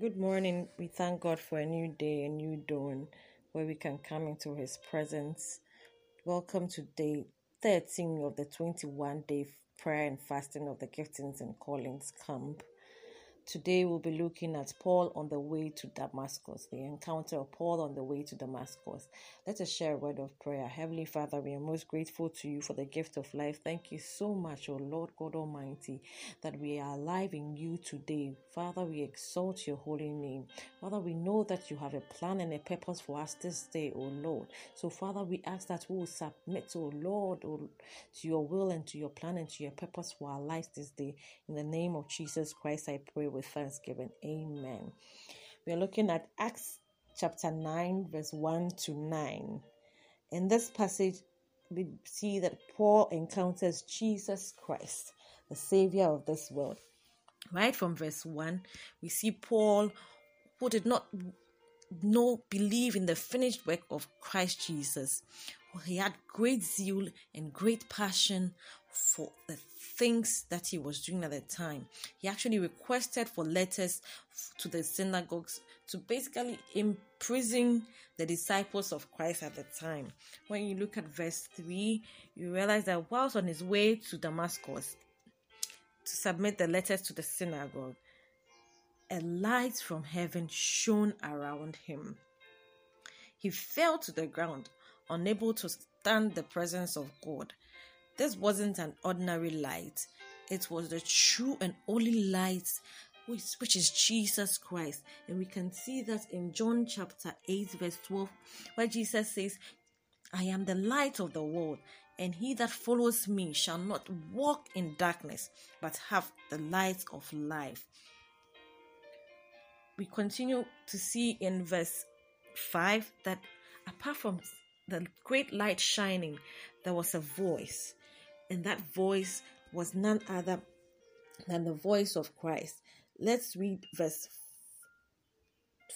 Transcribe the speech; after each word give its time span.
Good 0.00 0.16
morning. 0.16 0.68
We 0.78 0.88
thank 0.88 1.20
God 1.20 1.38
for 1.38 1.58
a 1.58 1.64
new 1.64 1.88
day, 1.88 2.24
a 2.24 2.28
new 2.28 2.56
dawn 2.56 3.06
where 3.52 3.64
we 3.64 3.76
can 3.76 3.98
come 3.98 4.26
into 4.26 4.54
His 4.54 4.78
presence. 4.90 5.60
Welcome 6.24 6.68
to 6.70 6.82
day 6.82 7.24
13 7.62 8.20
of 8.22 8.36
the 8.36 8.44
21 8.44 9.22
day 9.26 9.46
prayer 9.78 10.06
and 10.08 10.20
fasting 10.20 10.68
of 10.68 10.80
the 10.80 10.86
Giftings 10.88 11.40
and 11.40 11.58
Callings 11.60 12.12
Camp. 12.26 12.62
Today 13.46 13.84
we'll 13.84 14.00
be 14.00 14.18
looking 14.18 14.56
at 14.56 14.72
Paul 14.80 15.12
on 15.14 15.28
the 15.28 15.38
way 15.38 15.68
to 15.76 15.86
Damascus, 15.86 16.66
the 16.72 16.82
encounter 16.82 17.36
of 17.36 17.52
Paul 17.52 17.80
on 17.80 17.94
the 17.94 18.02
way 18.02 18.24
to 18.24 18.34
Damascus. 18.34 19.06
Let 19.46 19.60
us 19.60 19.70
share 19.70 19.94
a 19.94 19.96
word 19.96 20.18
of 20.18 20.36
prayer. 20.40 20.66
Heavenly 20.66 21.04
Father, 21.04 21.40
we 21.40 21.54
are 21.54 21.60
most 21.60 21.86
grateful 21.86 22.28
to 22.28 22.48
you 22.48 22.60
for 22.60 22.72
the 22.72 22.84
gift 22.84 23.16
of 23.16 23.32
life. 23.34 23.60
Thank 23.62 23.92
you 23.92 24.00
so 24.00 24.34
much, 24.34 24.68
O 24.68 24.74
Lord 24.74 25.10
God 25.16 25.36
Almighty, 25.36 26.02
that 26.42 26.58
we 26.58 26.80
are 26.80 26.94
alive 26.94 27.34
in 27.34 27.54
you 27.56 27.78
today. 27.78 28.32
Father, 28.52 28.82
we 28.82 29.02
exalt 29.02 29.64
your 29.64 29.76
holy 29.76 30.10
name. 30.10 30.46
Father, 30.80 30.98
we 30.98 31.14
know 31.14 31.44
that 31.44 31.70
you 31.70 31.76
have 31.76 31.94
a 31.94 32.00
plan 32.00 32.40
and 32.40 32.52
a 32.52 32.58
purpose 32.58 33.00
for 33.00 33.20
us 33.20 33.36
this 33.40 33.62
day, 33.72 33.92
O 33.94 34.00
Lord. 34.00 34.48
So, 34.74 34.90
Father, 34.90 35.22
we 35.22 35.40
ask 35.46 35.68
that 35.68 35.86
we 35.88 35.98
will 35.98 36.06
submit, 36.06 36.72
O 36.74 36.90
Lord, 36.92 37.42
to 37.42 37.70
your 38.22 38.44
will 38.44 38.70
and 38.70 38.84
to 38.88 38.98
your 38.98 39.10
plan 39.10 39.36
and 39.36 39.48
to 39.50 39.62
your 39.62 39.72
purpose 39.72 40.16
for 40.18 40.30
our 40.30 40.40
lives 40.40 40.68
this 40.74 40.90
day. 40.90 41.14
In 41.48 41.54
the 41.54 41.62
name 41.62 41.94
of 41.94 42.08
Jesus 42.08 42.52
Christ, 42.52 42.88
I 42.88 42.98
pray 43.14 43.28
with 43.36 43.46
thanksgiving. 43.46 44.10
Amen. 44.24 44.90
We 45.66 45.72
are 45.74 45.78
looking 45.78 46.10
at 46.10 46.28
Acts 46.38 46.78
chapter 47.18 47.50
9, 47.50 48.08
verse 48.10 48.32
1 48.32 48.70
to 48.84 48.92
9. 48.92 49.60
In 50.32 50.48
this 50.48 50.70
passage, 50.70 51.16
we 51.70 51.86
see 52.04 52.38
that 52.40 52.58
Paul 52.76 53.08
encounters 53.12 53.82
Jesus 53.82 54.54
Christ, 54.56 55.12
the 55.48 55.56
Savior 55.56 56.06
of 56.06 56.24
this 56.26 56.50
world. 56.50 56.78
Right 57.52 57.76
from 57.76 57.94
verse 57.94 58.24
1, 58.24 58.62
we 59.02 59.08
see 59.08 59.30
Paul, 59.30 59.92
who 60.58 60.68
did 60.68 60.86
not 60.86 61.06
know, 62.02 62.42
believe 62.50 62.96
in 62.96 63.06
the 63.06 63.14
finished 63.14 63.66
work 63.66 63.82
of 63.90 64.08
Christ 64.20 64.66
Jesus. 64.66 65.22
He 65.84 65.96
had 65.96 66.14
great 66.26 66.62
zeal 66.62 67.08
and 67.34 67.52
great 67.52 67.88
passion 67.88 68.54
for 68.90 69.30
the 69.46 69.58
things 69.96 70.44
that 70.50 70.66
he 70.66 70.78
was 70.78 71.00
doing 71.00 71.24
at 71.24 71.30
the 71.30 71.40
time. 71.40 71.86
He 72.18 72.28
actually 72.28 72.58
requested 72.58 73.28
for 73.28 73.44
letters 73.44 74.02
to 74.58 74.68
the 74.68 74.82
synagogues 74.82 75.60
to 75.88 75.98
basically 75.98 76.58
imprison 76.74 77.82
the 78.16 78.26
disciples 78.26 78.92
of 78.92 79.10
Christ 79.12 79.42
at 79.42 79.54
the 79.54 79.64
time. 79.78 80.08
When 80.48 80.64
you 80.66 80.76
look 80.76 80.96
at 80.96 81.08
verse 81.08 81.48
3, 81.54 82.02
you 82.34 82.52
realize 82.52 82.84
that 82.84 83.10
whilst 83.10 83.36
on 83.36 83.46
his 83.46 83.62
way 83.62 83.96
to 83.96 84.18
Damascus 84.18 84.96
to 86.04 86.16
submit 86.16 86.58
the 86.58 86.68
letters 86.68 87.02
to 87.02 87.12
the 87.12 87.22
synagogue, 87.22 87.96
a 89.10 89.20
light 89.20 89.76
from 89.76 90.02
heaven 90.02 90.48
shone 90.50 91.14
around 91.22 91.76
him. 91.76 92.16
He 93.38 93.50
fell 93.50 93.98
to 93.98 94.12
the 94.12 94.26
ground, 94.26 94.68
unable 95.08 95.54
to 95.54 95.68
stand 95.68 96.34
the 96.34 96.42
presence 96.42 96.96
of 96.96 97.10
God. 97.24 97.52
This 98.16 98.36
wasn't 98.36 98.78
an 98.78 98.94
ordinary 99.04 99.50
light, 99.50 100.06
it 100.50 100.70
was 100.70 100.88
the 100.88 101.00
true 101.00 101.58
and 101.60 101.74
only 101.86 102.24
light, 102.24 102.68
which, 103.26 103.54
which 103.58 103.76
is 103.76 103.90
Jesus 103.90 104.58
Christ. 104.58 105.02
And 105.28 105.38
we 105.38 105.44
can 105.44 105.72
see 105.72 106.02
that 106.02 106.30
in 106.30 106.52
John 106.52 106.86
chapter 106.86 107.34
8, 107.48 107.72
verse 107.72 107.98
12, 108.06 108.28
where 108.76 108.86
Jesus 108.86 109.34
says, 109.34 109.58
I 110.32 110.44
am 110.44 110.64
the 110.64 110.74
light 110.74 111.20
of 111.20 111.32
the 111.32 111.42
world, 111.42 111.78
and 112.18 112.34
he 112.34 112.54
that 112.54 112.70
follows 112.70 113.28
me 113.28 113.52
shall 113.52 113.78
not 113.78 114.08
walk 114.32 114.68
in 114.74 114.94
darkness, 114.98 115.50
but 115.80 116.00
have 116.08 116.30
the 116.50 116.58
light 116.58 117.04
of 117.12 117.30
life. 117.32 117.84
We 119.98 120.06
continue 120.06 120.64
to 120.86 120.98
see 120.98 121.36
in 121.40 121.64
verse 121.64 122.04
5 122.54 123.10
that 123.24 123.38
apart 123.86 124.16
from 124.16 124.40
the 124.88 125.06
great 125.24 125.52
light 125.52 125.80
shining, 125.80 126.38
there 126.84 126.94
was 126.94 127.14
a 127.14 127.20
voice 127.20 127.94
and 128.50 128.64
that 128.64 128.80
voice 128.94 129.42
was 129.72 129.94
none 129.94 130.20
other 130.28 130.60
than 131.46 131.64
the 131.64 131.72
voice 131.72 132.16
of 132.16 132.36
Christ. 132.36 132.76
Let's 133.18 133.56
read 133.56 133.86
verse 133.94 134.28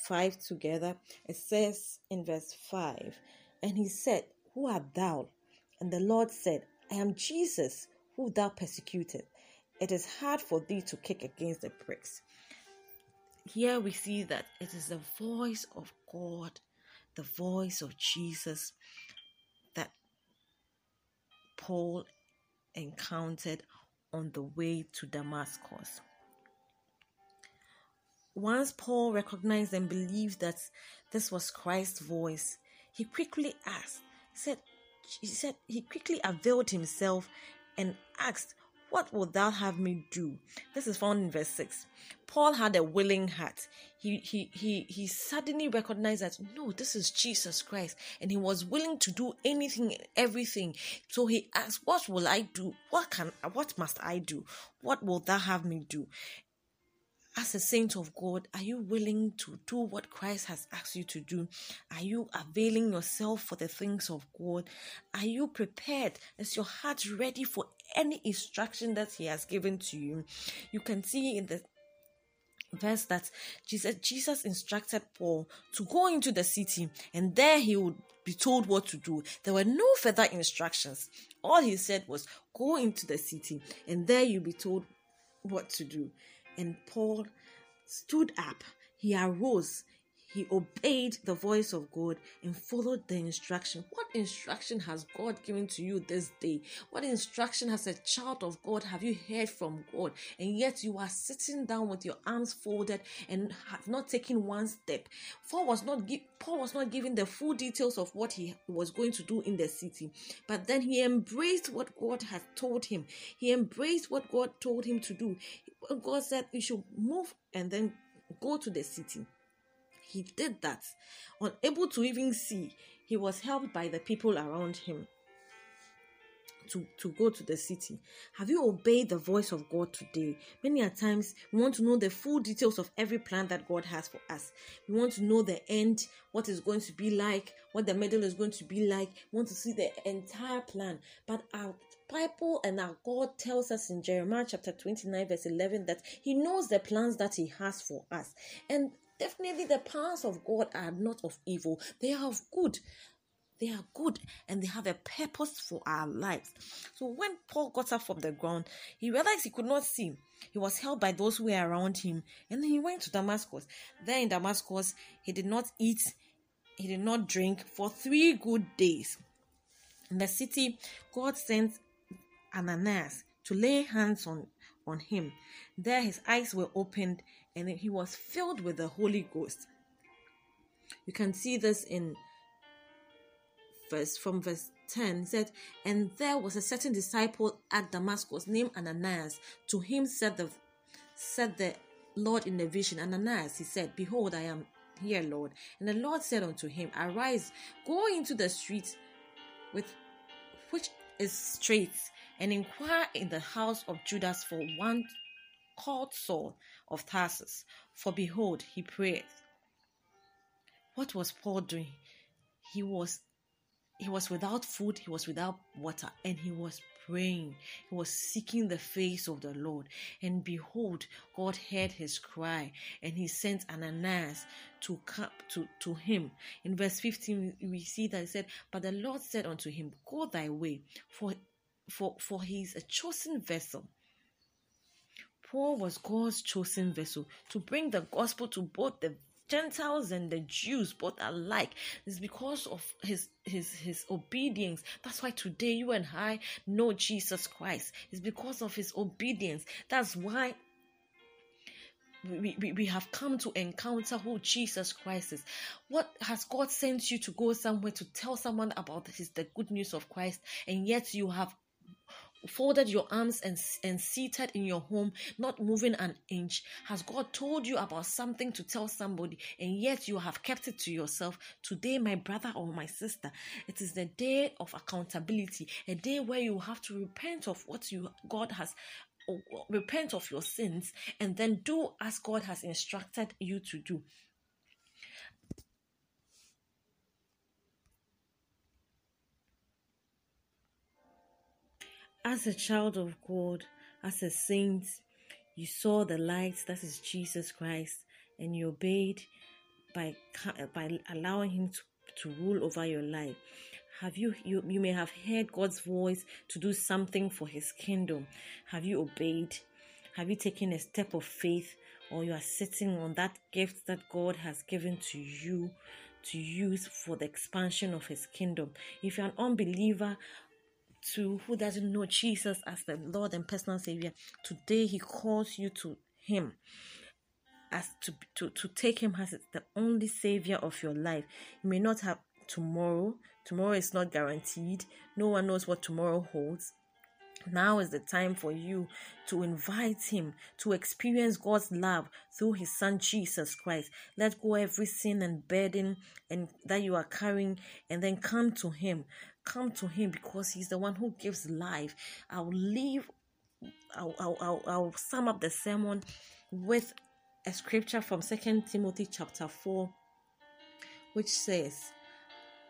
5 0.05 0.38
together. 0.38 0.97
It 1.28 1.37
says 1.37 1.99
in 2.11 2.25
verse 2.25 2.55
5 2.71 3.15
And 3.62 3.77
he 3.77 3.88
said, 3.88 4.25
Who 4.55 4.66
art 4.66 4.94
thou? 4.94 5.28
And 5.81 5.91
the 5.91 6.00
Lord 6.00 6.31
said, 6.31 6.62
I 6.91 6.97
am 6.97 7.15
Jesus, 7.15 7.87
who 8.16 8.31
thou 8.31 8.49
persecuted. 8.49 9.22
It 9.81 9.93
is 9.93 10.06
hard 10.21 10.41
for 10.41 10.61
thee 10.61 10.82
to 10.82 10.97
kick 10.97 11.22
against 11.22 11.62
the 11.62 11.71
pricks. 11.71 12.21
Here 13.49 13.81
we 13.81 13.93
see 13.93 14.25
that 14.25 14.44
it 14.61 14.75
is 14.75 14.88
the 14.88 15.00
voice 15.19 15.67
of 15.75 15.93
God, 16.12 16.61
the 17.17 17.22
voice 17.22 17.81
of 17.81 17.97
Jesus 17.97 18.72
that 19.75 19.91
Paul 21.56 22.05
encountered 22.75 23.62
on 24.12 24.31
the 24.32 24.42
way 24.42 24.84
to 24.92 25.06
Damascus. 25.06 26.00
Once 28.34 28.72
Paul 28.76 29.12
recognized 29.12 29.75
and 29.75 29.88
believed 29.88 30.41
that 30.41 30.60
this 31.10 31.31
was 31.32 31.50
Christ's 31.50 32.00
voice, 32.00 32.58
he 32.92 33.04
quickly 33.04 33.54
asked, 33.66 34.00
he 34.32 34.38
said, 34.38 34.58
he 35.20 35.26
said 35.26 35.54
he 35.66 35.81
quickly 35.82 36.20
availed 36.22 36.70
himself 36.70 37.28
and 37.76 37.97
asked, 38.19 38.54
what 38.90 39.12
will 39.12 39.26
thou 39.26 39.50
have 39.50 39.78
me 39.78 40.06
do? 40.10 40.36
This 40.74 40.86
is 40.86 40.96
found 40.96 41.22
in 41.22 41.30
verse 41.30 41.48
6. 41.48 41.86
Paul 42.26 42.52
had 42.52 42.76
a 42.76 42.82
willing 42.82 43.28
heart. 43.28 43.66
He 43.98 44.18
he 44.18 44.50
he 44.52 44.86
he 44.88 45.06
suddenly 45.06 45.68
recognized 45.68 46.22
that 46.22 46.38
no, 46.56 46.70
this 46.72 46.94
is 46.94 47.10
Jesus 47.10 47.60
Christ, 47.60 47.96
and 48.20 48.30
he 48.30 48.36
was 48.36 48.64
willing 48.64 48.98
to 48.98 49.10
do 49.10 49.34
anything, 49.44 49.96
everything. 50.16 50.74
So 51.08 51.26
he 51.26 51.48
asked, 51.54 51.80
What 51.84 52.08
will 52.08 52.28
I 52.28 52.42
do? 52.42 52.74
What 52.90 53.10
can 53.10 53.32
what 53.52 53.76
must 53.76 53.98
I 54.02 54.18
do? 54.18 54.44
What 54.80 55.02
will 55.02 55.20
thou 55.20 55.38
have 55.38 55.64
me 55.64 55.86
do? 55.88 56.06
as 57.36 57.54
a 57.54 57.60
saint 57.60 57.96
of 57.96 58.14
God, 58.14 58.48
are 58.54 58.62
you 58.62 58.78
willing 58.78 59.32
to 59.38 59.58
do 59.66 59.76
what 59.78 60.10
Christ 60.10 60.46
has 60.46 60.66
asked 60.72 60.96
you 60.96 61.04
to 61.04 61.20
do? 61.20 61.48
Are 61.94 62.02
you 62.02 62.28
availing 62.34 62.92
yourself 62.92 63.42
for 63.42 63.56
the 63.56 63.68
things 63.68 64.10
of 64.10 64.26
God? 64.36 64.68
Are 65.14 65.24
you 65.24 65.46
prepared? 65.46 66.18
Is 66.38 66.56
your 66.56 66.64
heart 66.64 67.04
ready 67.16 67.44
for 67.44 67.66
any 67.96 68.20
instruction 68.24 68.94
that 68.94 69.12
He 69.12 69.26
has 69.26 69.44
given 69.44 69.78
to 69.78 69.98
you? 69.98 70.24
You 70.72 70.80
can 70.80 71.02
see 71.04 71.36
in 71.36 71.46
the 71.46 71.60
verse 72.72 73.04
that 73.04 73.30
Jesus, 73.66 73.96
Jesus 73.96 74.44
instructed 74.44 75.02
Paul 75.18 75.48
to 75.74 75.84
go 75.84 76.06
into 76.08 76.32
the 76.32 76.44
city 76.44 76.90
and 77.12 77.34
there 77.34 77.58
he 77.58 77.76
would 77.76 77.96
be 78.24 78.34
told 78.34 78.66
what 78.66 78.86
to 78.86 78.96
do. 78.96 79.22
There 79.44 79.54
were 79.54 79.64
no 79.64 79.86
further 79.98 80.24
instructions. 80.24 81.08
All 81.42 81.62
he 81.62 81.76
said 81.76 82.04
was, 82.06 82.26
Go 82.56 82.76
into 82.76 83.06
the 83.06 83.18
city 83.18 83.62
and 83.88 84.06
there 84.06 84.22
you'll 84.22 84.42
be 84.42 84.52
told 84.52 84.84
what 85.42 85.70
to 85.70 85.84
do. 85.84 86.10
And 86.58 86.76
Paul 86.86 87.26
stood 87.86 88.32
up, 88.38 88.62
he 88.98 89.16
arose, 89.16 89.84
he 90.32 90.46
obeyed 90.52 91.18
the 91.24 91.34
voice 91.34 91.72
of 91.72 91.91
God 91.91 92.16
and 92.42 92.56
followed 92.56 93.06
the 93.08 93.16
instruction. 93.16 93.84
What 93.91 94.06
instruction 94.14 94.80
has 94.80 95.06
God 95.16 95.42
given 95.42 95.66
to 95.68 95.82
you 95.82 96.00
this 96.00 96.30
day? 96.41 96.62
What 96.91 97.04
instruction 97.04 97.68
has 97.68 97.86
a 97.86 97.94
child 97.94 98.44
of 98.44 98.62
God 98.62 98.84
have 98.84 99.02
you 99.02 99.16
heard 99.28 99.50
from 99.50 99.84
God? 99.92 100.12
And 100.38 100.56
yet 100.56 100.84
you 100.84 100.98
are 100.98 101.08
sitting 101.08 101.66
down 101.66 101.88
with 101.88 102.04
your 102.04 102.16
arms 102.26 102.52
folded 102.52 103.00
and 103.28 103.52
have 103.70 103.88
not 103.88 104.08
taken 104.08 104.46
one 104.46 104.69
step. 104.69 105.08
Paul 105.50 105.66
was 105.66 105.82
not 105.82 106.08
Paul 106.38 106.60
was 106.60 106.74
not 106.74 106.90
giving 106.90 107.14
the 107.14 107.26
full 107.26 107.54
details 107.54 107.98
of 107.98 108.14
what 108.14 108.32
he 108.32 108.54
was 108.69 108.90
going 108.90 109.12
to 109.12 109.22
do 109.22 109.42
in 109.42 109.56
the 109.56 109.69
city, 109.69 110.10
but 110.46 110.66
then 110.66 110.80
he 110.80 111.02
embraced 111.02 111.70
what 111.72 111.98
God 111.98 112.22
had 112.22 112.42
told 112.54 112.86
him. 112.86 113.04
He 113.36 113.52
embraced 113.52 114.10
what 114.10 114.30
God 114.30 114.52
told 114.60 114.84
him 114.84 115.00
to 115.00 115.12
do. 115.12 115.36
God 116.02 116.22
said 116.22 116.46
he 116.52 116.60
should 116.60 116.82
move 116.96 117.34
and 117.52 117.70
then 117.70 117.92
go 118.40 118.56
to 118.56 118.70
the 118.70 118.82
city. 118.82 119.26
He 120.10 120.24
did 120.36 120.60
that. 120.62 120.82
Unable 121.40 121.86
to 121.88 122.02
even 122.02 122.34
see, 122.34 122.74
he 123.06 123.16
was 123.16 123.40
helped 123.40 123.72
by 123.72 123.86
the 123.86 124.00
people 124.00 124.36
around 124.36 124.76
him 124.76 125.06
to, 126.70 126.84
to 126.98 127.10
go 127.10 127.30
to 127.30 127.44
the 127.44 127.56
city. 127.56 128.00
Have 128.32 128.50
you 128.50 128.66
obeyed 128.66 129.08
the 129.08 129.18
voice 129.18 129.52
of 129.52 129.68
God 129.70 129.92
today? 129.92 130.36
Many 130.64 130.82
a 130.82 130.90
times 130.90 131.34
we 131.52 131.60
want 131.60 131.76
to 131.76 131.84
know 131.84 131.96
the 131.96 132.10
full 132.10 132.40
details 132.40 132.78
of 132.80 132.90
every 132.98 133.18
plan 133.18 133.46
that 133.48 133.68
God 133.68 133.84
has 133.84 134.08
for 134.08 134.20
us. 134.28 134.50
We 134.88 134.96
want 134.96 135.12
to 135.14 135.22
know 135.22 135.42
the 135.42 135.60
end, 135.70 136.06
what 136.32 136.48
is 136.48 136.58
going 136.58 136.80
to 136.80 136.92
be 136.92 137.10
like, 137.10 137.54
what 137.72 137.86
the 137.86 137.94
middle 137.94 138.24
is 138.24 138.34
going 138.34 138.52
to 138.52 138.64
be 138.64 138.86
like. 138.86 139.10
We 139.30 139.36
want 139.36 139.48
to 139.48 139.54
see 139.54 139.72
the 139.72 139.90
entire 140.08 140.60
plan. 140.60 140.98
But 141.26 141.42
our 141.54 141.74
Bible 142.08 142.60
and 142.64 142.80
our 142.80 142.96
God 143.04 143.38
tells 143.38 143.70
us 143.70 143.90
in 143.90 144.02
Jeremiah 144.02 144.44
chapter 144.48 144.72
29, 144.72 145.28
verse 145.28 145.46
11, 145.46 145.86
that 145.86 146.02
He 146.04 146.34
knows 146.34 146.68
the 146.68 146.80
plans 146.80 147.16
that 147.18 147.36
He 147.36 147.52
has 147.58 147.80
for 147.82 148.04
us. 148.10 148.34
And 148.68 148.90
definitely 149.20 149.67
the 149.67 149.78
plans 149.78 150.25
of 150.25 150.44
God 150.44 150.69
are 150.75 150.90
not 150.90 151.20
of 151.22 151.38
evil, 151.46 151.78
they 152.00 152.12
are 152.12 152.26
of 152.26 152.40
good 152.52 152.81
they 153.61 153.69
are 153.69 153.84
good 153.93 154.19
and 154.49 154.62
they 154.62 154.67
have 154.67 154.87
a 154.87 154.94
purpose 154.94 155.61
for 155.61 155.82
our 155.87 156.06
lives. 156.06 156.50
So 156.94 157.06
when 157.06 157.37
Paul 157.46 157.70
got 157.70 157.93
up 157.93 158.02
from 158.02 158.19
the 158.20 158.32
ground, 158.32 158.64
he 158.99 159.11
realized 159.11 159.44
he 159.44 159.50
could 159.50 159.67
not 159.67 159.84
see. 159.84 160.17
He 160.50 160.58
was 160.58 160.78
held 160.78 160.99
by 160.99 161.12
those 161.12 161.37
who 161.37 161.44
were 161.44 161.69
around 161.69 161.99
him, 161.99 162.22
and 162.50 162.64
he 162.64 162.78
went 162.78 163.02
to 163.02 163.11
Damascus. 163.11 163.67
There 164.06 164.19
in 164.19 164.31
Damascus, 164.31 164.94
he 165.22 165.32
did 165.32 165.44
not 165.44 165.67
eat, 165.78 166.00
he 166.76 166.88
did 166.88 167.00
not 167.00 167.28
drink 167.28 167.62
for 167.67 167.90
three 167.90 168.32
good 168.32 168.64
days. 168.78 169.19
In 170.11 170.17
the 170.17 170.26
city, 170.26 170.78
God 171.14 171.37
sent 171.37 171.78
Ananias 172.56 173.25
to 173.44 173.55
lay 173.55 173.82
hands 173.82 174.26
on, 174.26 174.46
on 174.87 175.00
him. 175.00 175.32
There 175.76 176.02
his 176.02 176.22
eyes 176.26 176.55
were 176.55 176.70
opened 176.75 177.22
and 177.56 177.69
then 177.69 177.76
he 177.76 177.88
was 177.88 178.14
filled 178.14 178.61
with 178.61 178.76
the 178.76 178.88
Holy 178.88 179.26
Ghost. 179.32 179.67
You 181.06 181.12
can 181.12 181.32
see 181.32 181.56
this 181.56 181.85
in 181.85 182.17
verse 183.91 184.17
from 184.17 184.41
verse 184.41 184.70
10 184.88 185.26
said, 185.26 185.50
And 185.85 186.11
there 186.19 186.38
was 186.38 186.56
a 186.56 186.62
certain 186.62 186.93
disciple 186.93 187.58
at 187.73 187.93
Damascus 187.93 188.47
named 188.47 188.70
Ananias. 188.76 189.41
To 189.69 189.81
him 189.81 190.06
said 190.06 190.37
the 190.37 190.49
said 191.14 191.56
the 191.58 191.75
Lord 192.17 192.47
in 192.47 192.56
the 192.56 192.67
vision, 192.67 192.99
Ananias, 192.99 193.58
he 193.58 193.64
said, 193.64 193.94
Behold, 193.94 194.35
I 194.35 194.43
am 194.43 194.67
here, 195.03 195.23
Lord. 195.23 195.53
And 195.79 195.88
the 195.88 195.94
Lord 195.94 196.23
said 196.23 196.43
unto 196.43 196.67
him, 196.67 196.91
Arise, 196.99 197.53
go 197.87 198.06
into 198.06 198.35
the 198.35 198.49
street 198.49 198.96
with 199.73 199.85
which 200.70 200.88
is 201.19 201.32
straight, 201.32 201.93
and 202.38 202.53
inquire 202.53 203.06
in 203.14 203.29
the 203.29 203.41
house 203.41 203.85
of 203.87 203.99
Judas 204.06 204.44
for 204.44 204.61
one 204.79 205.05
called 205.85 206.12
Saul 206.12 206.56
of 206.88 207.06
Tarsus. 207.06 207.65
For 207.94 208.12
behold, 208.12 208.62
he 208.75 208.82
prayed. 208.82 209.25
What 210.94 211.15
was 211.15 211.32
Paul 211.32 211.62
doing? 211.62 211.93
He 212.73 212.82
was 212.82 213.21
he 213.99 214.09
was 214.09 214.31
without 214.31 214.65
food, 214.65 214.99
he 214.99 215.11
was 215.11 215.27
without 215.27 215.59
water, 215.79 216.09
and 216.25 216.38
he 216.38 216.50
was 216.50 216.81
praying. 217.06 217.55
He 217.91 217.94
was 217.94 218.09
seeking 218.09 218.67
the 218.67 218.79
face 218.79 219.29
of 219.29 219.43
the 219.43 219.53
Lord. 219.53 219.88
And 220.23 220.43
behold, 220.43 221.06
God 221.37 221.59
heard 221.71 221.93
his 221.93 222.19
cry, 222.19 222.73
and 223.03 223.12
he 223.12 223.29
sent 223.29 223.71
Ananias 223.71 224.47
to 224.82 224.99
come 225.05 225.29
to, 225.50 225.69
to 225.81 225.94
him. 225.94 226.31
In 226.65 226.77
verse 226.77 226.99
15, 227.00 227.56
we 227.62 227.81
see 227.81 228.06
that 228.06 228.21
he 228.23 228.27
said, 228.27 228.47
But 228.71 228.82
the 228.82 228.93
Lord 228.93 229.21
said 229.21 229.44
unto 229.44 229.69
him, 229.69 229.93
Go 230.06 230.25
thy 230.25 230.49
way, 230.49 230.81
for 231.09 231.35
for, 231.91 232.15
for 232.19 232.43
he 232.43 232.62
is 232.62 232.77
a 232.77 232.82
chosen 232.82 233.41
vessel. 233.41 233.85
Paul 235.50 235.79
was 235.79 235.99
God's 235.99 236.43
chosen 236.43 236.93
vessel 236.93 237.26
to 237.49 237.58
bring 237.58 237.91
the 237.91 238.02
gospel 238.02 238.47
to 238.49 238.62
both 238.62 239.00
the 239.00 239.14
Gentiles 239.49 240.12
and 240.12 240.31
the 240.31 240.38
Jews 240.41 240.93
both 240.93 241.14
alike. 241.20 241.70
It's 242.06 242.20
because 242.20 242.69
of 242.69 242.85
his 243.02 243.29
his 243.44 243.73
his 243.73 244.06
obedience. 244.08 244.85
That's 245.02 245.23
why 245.23 245.31
today 245.31 245.73
you 245.73 245.91
and 245.91 246.06
I 246.14 246.38
know 246.69 246.93
Jesus 246.93 247.49
Christ. 247.49 247.93
It's 248.12 248.20
because 248.20 248.62
of 248.62 248.76
his 248.76 248.93
obedience. 248.97 249.64
That's 249.88 250.14
why 250.14 250.55
we, 252.29 252.55
we, 252.61 252.73
we 252.73 252.87
have 252.87 253.11
come 253.11 253.38
to 253.38 253.50
encounter 253.56 254.19
who 254.19 254.38
Jesus 254.38 254.93
Christ 254.93 255.32
is. 255.32 255.43
What 255.88 256.08
has 256.20 256.44
God 256.44 256.70
sent 256.70 257.11
you 257.11 257.19
to 257.19 257.32
go 257.32 257.55
somewhere 257.55 257.93
to 257.93 258.05
tell 258.12 258.37
someone 258.37 258.73
about 258.76 259.06
this, 259.06 259.31
the 259.31 259.49
good 259.55 259.73
news 259.73 259.94
of 259.94 260.08
Christ, 260.08 260.41
and 260.69 260.87
yet 260.87 261.12
you 261.12 261.29
have 261.29 261.53
folded 262.48 262.88
your 262.88 263.06
arms 263.10 263.40
and, 263.40 263.58
and 263.84 264.00
seated 264.00 264.50
in 264.54 264.64
your 264.64 264.81
home, 264.81 265.12
not 265.38 265.60
moving 265.60 265.94
an 265.94 266.14
inch? 266.28 266.62
Has 266.87 267.02
God 267.02 267.32
told 267.32 267.66
you 267.66 267.76
about 267.76 268.06
something 268.06 268.52
to 268.52 268.62
tell 268.62 268.88
somebody 268.88 269.38
and 269.58 269.81
yet 269.81 270.08
you 270.08 270.19
have 270.19 270.42
kept 270.42 270.69
it 270.69 270.78
to 270.81 270.92
yourself? 270.92 271.38
Today, 271.62 271.98
my 271.98 272.14
brother 272.14 272.52
or 272.54 272.66
my 272.66 272.87
sister, 272.87 273.31
it 273.69 273.81
is 273.81 273.92
the 273.92 274.06
day 274.06 274.54
of 274.60 274.72
accountability, 274.75 275.69
a 275.88 275.94
day 275.94 276.20
where 276.20 276.40
you 276.40 276.58
have 276.58 276.81
to 276.82 276.98
repent 276.98 277.48
of 277.48 277.62
what 277.66 277.90
you 277.92 278.08
God 278.28 278.52
has 278.52 278.75
repent 279.69 280.14
of 280.14 280.31
your 280.31 280.43
sins 280.43 280.93
and 281.20 281.36
then 281.36 281.60
do 281.64 281.90
as 282.00 282.19
God 282.19 282.43
has 282.44 282.64
instructed 282.64 283.34
you 283.38 283.60
to 283.60 283.78
do. 283.78 284.02
As 292.31 292.47
a 292.47 292.55
child 292.55 292.97
of 292.97 293.12
God, 293.27 293.65
as 294.05 294.23
a 294.23 294.31
saint, 294.31 294.85
you 295.56 295.67
saw 295.67 296.05
the 296.05 296.17
light 296.17 296.62
that 296.69 296.85
is 296.85 297.00
Jesus 297.00 297.50
Christ 297.50 298.05
and 298.38 298.55
you 298.55 298.69
obeyed 298.69 299.21
by 299.93 300.15
by 300.73 301.00
allowing 301.12 301.50
him 301.50 301.71
to, 301.71 301.81
to 302.23 302.35
rule 302.41 302.62
over 302.62 302.87
your 302.87 303.03
life. 303.03 303.35
Have 304.00 304.17
you, 304.17 304.37
you 304.44 304.62
you 304.65 304.79
may 304.79 304.93
have 304.93 305.11
heard 305.27 305.50
God's 305.50 305.81
voice 305.81 306.25
to 306.50 306.61
do 306.61 306.73
something 306.73 307.31
for 307.31 307.49
his 307.49 307.73
kingdom. 307.73 308.29
Have 308.67 308.85
you 308.85 309.00
obeyed? 309.00 309.56
Have 310.15 310.31
you 310.31 310.37
taken 310.37 310.73
a 310.73 310.79
step 310.79 311.15
of 311.15 311.25
faith 311.25 311.75
or 312.12 312.23
you 312.23 312.32
are 312.32 312.41
sitting 312.41 312.97
on 312.99 313.15
that 313.15 313.37
gift 313.50 313.88
that 313.88 314.09
God 314.09 314.37
has 314.37 314.62
given 314.62 314.99
to 315.11 315.19
you 315.19 315.71
to 316.23 316.38
use 316.38 316.87
for 316.87 317.17
the 317.17 317.25
expansion 317.25 317.93
of 317.93 318.06
his 318.06 318.27
kingdom? 318.27 318.71
If 319.03 319.19
you're 319.19 319.27
an 319.27 319.32
unbeliever, 319.37 320.17
to 321.14 321.41
who 321.47 321.56
doesn't 321.56 321.93
know 321.93 322.06
Jesus 322.06 322.58
as 322.67 322.82
the 322.85 322.97
Lord 322.97 323.35
and 323.35 323.47
personal 323.47 323.79
Savior, 323.79 324.12
today 324.44 324.87
He 324.87 324.99
calls 324.99 325.58
you 325.58 325.70
to 325.70 325.97
Him 326.19 326.55
as 327.73 327.88
to, 328.02 328.14
to, 328.37 328.50
to 328.50 328.69
take 328.69 328.99
Him 329.00 329.17
as 329.19 329.35
the 329.52 329.62
only 329.76 330.06
Savior 330.06 330.56
of 330.56 330.82
your 330.82 330.94
life. 330.94 331.25
You 331.62 331.70
may 331.70 331.79
not 331.79 332.00
have 332.00 332.19
tomorrow, 332.47 333.14
tomorrow 333.44 333.73
is 333.73 333.94
not 333.94 334.12
guaranteed, 334.12 334.85
no 335.17 335.29
one 335.29 335.47
knows 335.47 335.67
what 335.67 335.82
tomorrow 335.82 336.26
holds. 336.32 336.73
Now 337.50 337.79
is 337.79 337.88
the 337.88 338.00
time 338.00 338.35
for 338.35 338.53
you 338.53 338.87
to 339.29 339.43
invite 339.43 340.03
Him 340.03 340.35
to 340.58 340.73
experience 340.73 341.38
God's 341.38 341.70
love 341.73 342.08
through 342.38 342.53
His 342.53 342.76
Son 342.76 342.99
Jesus 342.99 343.55
Christ. 343.55 343.91
Let 344.19 344.41
go 344.43 344.55
every 344.55 344.87
sin 344.87 345.23
and 345.23 345.46
burden 345.49 345.96
and 346.29 346.49
that 346.67 346.82
you 346.82 346.94
are 346.94 347.05
carrying, 347.05 347.58
and 347.88 348.03
then 348.03 348.19
come 348.19 348.53
to 348.53 348.70
Him. 348.70 349.05
Come 349.44 349.72
to 349.72 349.87
Him 349.87 350.10
because 350.10 350.50
He's 350.50 350.69
the 350.69 350.78
one 350.78 350.94
who 350.94 351.14
gives 351.19 351.48
life. 351.48 351.94
I'll 352.31 352.50
leave. 352.52 353.10
I'll, 353.94 354.14
I'll, 354.19 354.37
I'll, 354.40 354.62
I'll 354.66 354.92
sum 354.96 355.28
up 355.28 355.40
the 355.40 355.50
sermon 355.50 356.02
with 356.50 356.94
a 357.46 357.52
scripture 357.52 358.00
from 358.00 358.22
Second 358.22 358.66
Timothy 358.70 359.06
chapter 359.06 359.48
four, 359.48 359.90
which 361.14 361.28
says 361.28 361.92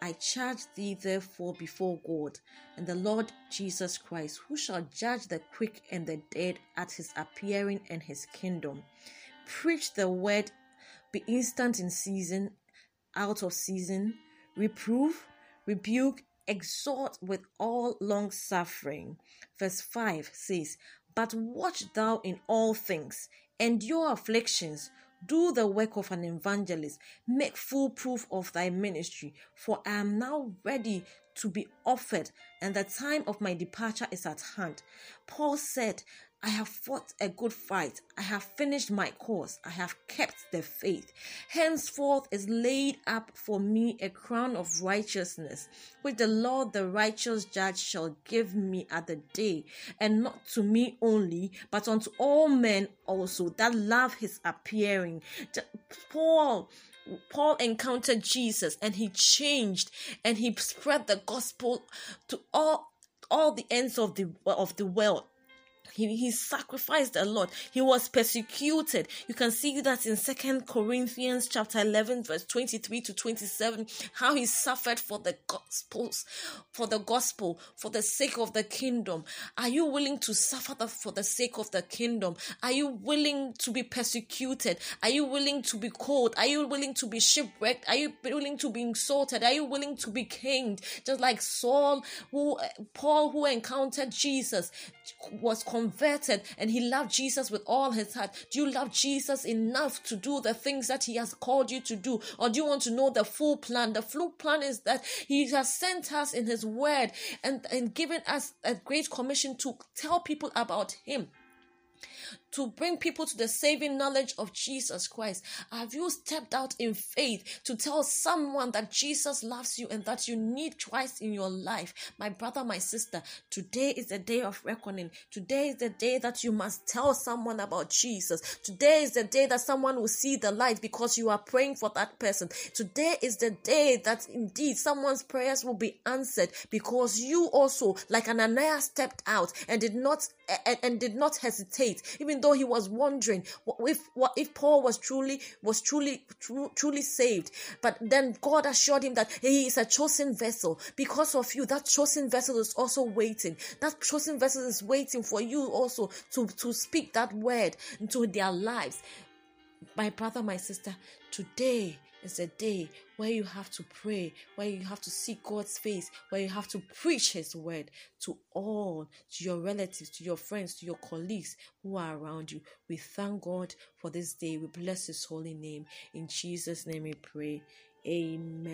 I 0.02 0.12
charge 0.12 0.60
thee 0.74 0.94
therefore 0.94 1.54
before 1.54 1.98
God 2.06 2.38
and 2.76 2.86
the 2.86 2.94
Lord 2.94 3.30
Jesus 3.50 3.98
Christ, 3.98 4.40
who 4.48 4.56
shall 4.56 4.86
judge 4.94 5.26
the 5.26 5.40
quick 5.54 5.82
and 5.90 6.06
the 6.06 6.22
dead 6.30 6.58
at 6.76 6.90
his 6.92 7.12
appearing 7.16 7.80
in 7.90 8.00
his 8.00 8.26
kingdom. 8.32 8.82
Preach 9.46 9.92
the 9.92 10.08
word, 10.08 10.50
be 11.12 11.22
instant 11.26 11.80
in 11.80 11.90
season, 11.90 12.52
out 13.14 13.42
of 13.42 13.52
season, 13.52 14.14
reprove, 14.56 15.26
rebuke, 15.66 16.22
exhort 16.50 17.16
with 17.22 17.42
all 17.58 17.96
long 18.00 18.32
suffering. 18.32 19.16
Verse 19.58 19.80
5 19.80 20.30
says, 20.32 20.76
But 21.14 21.32
watch 21.32 21.84
thou 21.94 22.20
in 22.24 22.40
all 22.48 22.74
things, 22.74 23.28
endure 23.58 24.12
afflictions 24.12 24.90
do 25.26 25.52
the 25.52 25.66
work 25.66 25.96
of 25.96 26.10
an 26.10 26.24
evangelist. 26.24 26.98
Make 27.28 27.56
full 27.56 27.90
proof 27.90 28.26
of 28.32 28.52
thy 28.52 28.70
ministry, 28.70 29.34
for 29.54 29.80
I 29.86 29.92
am 29.92 30.18
now 30.18 30.52
ready 30.64 31.04
to 31.36 31.48
be 31.48 31.68
offered, 31.84 32.30
and 32.60 32.74
the 32.74 32.84
time 32.84 33.24
of 33.26 33.40
my 33.40 33.54
departure 33.54 34.06
is 34.10 34.26
at 34.26 34.42
hand. 34.56 34.82
Paul 35.26 35.56
said, 35.56 36.02
I 36.42 36.48
have 36.48 36.68
fought 36.68 37.12
a 37.20 37.28
good 37.28 37.52
fight. 37.52 38.00
I 38.16 38.22
have 38.22 38.42
finished 38.42 38.90
my 38.90 39.10
course. 39.10 39.58
I 39.62 39.68
have 39.68 39.94
kept 40.08 40.46
the 40.52 40.62
faith. 40.62 41.12
Henceforth 41.50 42.28
is 42.30 42.48
laid 42.48 42.96
up 43.06 43.30
for 43.34 43.60
me 43.60 43.98
a 44.00 44.08
crown 44.08 44.56
of 44.56 44.80
righteousness, 44.80 45.68
which 46.00 46.16
the 46.16 46.26
Lord, 46.26 46.72
the 46.72 46.88
righteous 46.88 47.44
judge, 47.44 47.78
shall 47.78 48.16
give 48.24 48.54
me 48.54 48.86
at 48.90 49.06
the 49.06 49.16
day, 49.34 49.66
and 50.00 50.22
not 50.22 50.46
to 50.54 50.62
me 50.62 50.96
only, 51.02 51.52
but 51.70 51.86
unto 51.88 52.10
all 52.16 52.48
men 52.48 52.88
also 53.06 53.50
that 53.50 53.74
love 53.74 54.14
his 54.14 54.40
appearing. 54.42 55.22
Paul 56.10 56.70
Paul 57.28 57.56
encountered 57.56 58.22
Jesus 58.22 58.76
and 58.80 58.94
he 58.94 59.08
changed 59.08 59.90
and 60.24 60.38
he 60.38 60.54
spread 60.56 61.06
the 61.06 61.20
gospel 61.26 61.82
to 62.28 62.40
all 62.52 62.92
all 63.30 63.52
the 63.52 63.66
ends 63.70 63.98
of 63.98 64.14
the 64.14 64.30
of 64.46 64.76
the 64.76 64.86
world 64.86 65.24
he, 65.92 66.16
he 66.16 66.30
sacrificed 66.30 67.16
a 67.16 67.24
lot. 67.24 67.50
He 67.72 67.80
was 67.80 68.08
persecuted. 68.08 69.08
You 69.28 69.34
can 69.34 69.50
see 69.50 69.80
that 69.80 70.06
in 70.06 70.16
second 70.16 70.66
corinthians 70.66 71.48
chapter 71.48 71.80
11 71.80 72.24
verse 72.24 72.44
23 72.44 73.00
to 73.02 73.14
27 73.14 73.86
how 74.14 74.34
he 74.34 74.46
suffered 74.46 74.98
for 74.98 75.18
the 75.18 75.36
gospels 75.46 76.24
for 76.72 76.86
the 76.86 76.98
gospel 76.98 77.58
for 77.76 77.90
the 77.90 78.02
sake 78.02 78.38
of 78.38 78.52
the 78.52 78.62
kingdom. 78.62 79.24
Are 79.58 79.68
you 79.68 79.86
willing 79.86 80.18
to 80.20 80.34
suffer 80.34 80.74
for 80.86 81.12
the 81.12 81.24
sake 81.24 81.58
of 81.58 81.70
the 81.70 81.82
kingdom? 81.82 82.36
Are 82.62 82.72
you 82.72 82.88
willing 82.88 83.54
to 83.58 83.70
be 83.70 83.82
persecuted? 83.82 84.78
Are 85.02 85.10
you 85.10 85.24
willing 85.24 85.62
to 85.62 85.76
be 85.76 85.90
cold 85.90 86.34
are 86.36 86.46
you 86.46 86.66
willing 86.66 86.94
to 86.94 87.06
be 87.06 87.20
shipwrecked? 87.20 87.88
Are 87.88 87.96
you 87.96 88.12
willing 88.22 88.58
to 88.58 88.70
be 88.70 88.82
insulted? 88.82 89.42
Are 89.42 89.52
you 89.52 89.64
willing 89.64 89.96
to 89.98 90.10
be 90.10 90.24
caned? 90.24 90.80
Just 91.04 91.20
like 91.20 91.40
saul 91.42 92.04
who 92.30 92.58
paul 92.94 93.30
who 93.30 93.46
encountered 93.46 94.10
jesus 94.10 94.70
was 95.32 95.62
converted 95.80 96.42
and 96.58 96.70
he 96.70 96.80
loved 96.80 97.10
Jesus 97.10 97.50
with 97.50 97.62
all 97.66 97.92
his 97.92 98.14
heart? 98.14 98.30
Do 98.50 98.60
you 98.60 98.70
love 98.70 98.92
Jesus 98.92 99.44
enough 99.44 100.02
to 100.04 100.16
do 100.16 100.40
the 100.40 100.54
things 100.54 100.88
that 100.88 101.04
he 101.04 101.16
has 101.16 101.34
called 101.34 101.70
you 101.70 101.80
to 101.82 101.96
do? 101.96 102.20
Or 102.38 102.48
do 102.48 102.58
you 102.58 102.66
want 102.66 102.82
to 102.82 102.90
know 102.90 103.10
the 103.10 103.24
full 103.24 103.56
plan? 103.56 103.92
The 103.92 104.02
full 104.02 104.30
plan 104.30 104.62
is 104.62 104.80
that 104.80 105.04
he 105.26 105.50
has 105.50 105.72
sent 105.72 106.12
us 106.12 106.32
in 106.32 106.46
his 106.46 106.64
word 106.64 107.12
and, 107.42 107.66
and 107.72 107.94
given 107.94 108.22
us 108.26 108.52
a 108.64 108.74
great 108.74 109.10
commission 109.10 109.56
to 109.58 109.76
tell 109.96 110.20
people 110.20 110.50
about 110.54 110.92
him 111.04 111.28
to 112.52 112.68
bring 112.68 112.96
people 112.96 113.26
to 113.26 113.36
the 113.36 113.48
saving 113.48 113.96
knowledge 113.96 114.34
of 114.38 114.52
Jesus 114.52 115.06
Christ? 115.08 115.44
Have 115.70 115.94
you 115.94 116.10
stepped 116.10 116.54
out 116.54 116.74
in 116.78 116.94
faith 116.94 117.60
to 117.64 117.76
tell 117.76 118.02
someone 118.02 118.70
that 118.72 118.90
Jesus 118.90 119.42
loves 119.42 119.78
you 119.78 119.88
and 119.90 120.04
that 120.04 120.28
you 120.28 120.36
need 120.36 120.82
Christ 120.82 121.22
in 121.22 121.32
your 121.32 121.50
life? 121.50 122.12
My 122.18 122.28
brother, 122.28 122.64
my 122.64 122.78
sister, 122.78 123.22
today 123.50 123.90
is 123.96 124.06
the 124.06 124.18
day 124.18 124.42
of 124.42 124.60
reckoning. 124.64 125.10
Today 125.30 125.68
is 125.68 125.76
the 125.76 125.90
day 125.90 126.18
that 126.18 126.42
you 126.44 126.52
must 126.52 126.86
tell 126.86 127.14
someone 127.14 127.60
about 127.60 127.90
Jesus. 127.90 128.58
Today 128.62 129.02
is 129.02 129.12
the 129.12 129.24
day 129.24 129.46
that 129.46 129.60
someone 129.60 129.96
will 129.96 130.08
see 130.08 130.36
the 130.36 130.50
light 130.50 130.80
because 130.80 131.16
you 131.16 131.30
are 131.30 131.38
praying 131.38 131.76
for 131.76 131.90
that 131.94 132.18
person. 132.18 132.48
Today 132.74 133.16
is 133.22 133.36
the 133.36 133.50
day 133.50 134.00
that 134.04 134.28
indeed 134.28 134.76
someone's 134.76 135.22
prayers 135.22 135.64
will 135.64 135.74
be 135.74 136.00
answered 136.06 136.50
because 136.70 137.18
you 137.20 137.46
also, 137.52 137.96
like 138.08 138.28
Ananias, 138.28 138.84
stepped 138.84 139.22
out 139.26 139.52
and 139.68 139.80
did 139.80 139.94
not 139.94 140.26
and, 140.66 140.78
and 140.82 141.00
did 141.00 141.14
not 141.14 141.36
hesitate, 141.36 142.02
even 142.20 142.39
though 142.40 142.52
he 142.52 142.64
was 142.64 142.88
wondering 142.88 143.44
if 143.80 143.98
what 144.14 144.32
if 144.36 144.54
Paul 144.54 144.82
was 144.82 144.98
truly 144.98 145.40
was 145.62 145.80
truly 145.80 146.24
tru, 146.40 146.70
truly 146.74 147.02
saved. 147.02 147.50
But 147.82 147.98
then 148.00 148.36
God 148.40 148.66
assured 148.66 149.04
him 149.04 149.14
that 149.14 149.30
he 149.40 149.66
is 149.66 149.78
a 149.78 149.84
chosen 149.84 150.34
vessel. 150.34 150.80
Because 150.96 151.34
of 151.34 151.54
you, 151.54 151.66
that 151.66 151.86
chosen 151.86 152.30
vessel 152.30 152.58
is 152.58 152.74
also 152.74 153.02
waiting. 153.02 153.56
That 153.80 154.00
chosen 154.00 154.38
vessel 154.38 154.66
is 154.66 154.82
waiting 154.82 155.22
for 155.22 155.40
you 155.40 155.66
also 155.66 156.10
to, 156.32 156.46
to 156.46 156.72
speak 156.72 157.12
that 157.12 157.32
word 157.32 157.76
into 158.00 158.26
their 158.26 158.52
lives. 158.52 159.02
My 159.96 160.10
brother, 160.10 160.42
my 160.42 160.56
sister, 160.56 160.94
today 161.30 161.98
is 162.22 162.38
a 162.38 162.46
day 162.46 162.88
where 163.16 163.30
you 163.30 163.44
have 163.44 163.70
to 163.72 163.84
pray, 164.02 164.32
where 164.56 164.68
you 164.68 164.84
have 164.84 165.00
to 165.02 165.10
seek 165.10 165.42
God's 165.42 165.78
face, 165.78 166.10
where 166.30 166.40
you 166.40 166.48
have 166.48 166.68
to 166.68 166.82
preach 167.00 167.32
His 167.32 167.54
word 167.56 167.90
to 168.20 168.36
all, 168.52 169.08
to 169.32 169.44
your 169.44 169.58
relatives, 169.58 170.10
to 170.10 170.24
your 170.24 170.36
friends, 170.36 170.74
to 170.76 170.86
your 170.86 170.96
colleagues 170.96 171.56
who 171.82 171.96
are 171.96 172.16
around 172.16 172.52
you. 172.52 172.60
We 172.88 172.96
thank 172.96 173.42
God 173.42 173.74
for 173.98 174.10
this 174.10 174.34
day. 174.34 174.58
We 174.58 174.66
bless 174.68 175.06
His 175.06 175.24
holy 175.24 175.54
name. 175.54 175.86
In 176.14 176.28
Jesus' 176.28 176.86
name 176.86 177.04
we 177.04 177.14
pray. 177.14 177.62
Amen. 178.06 178.68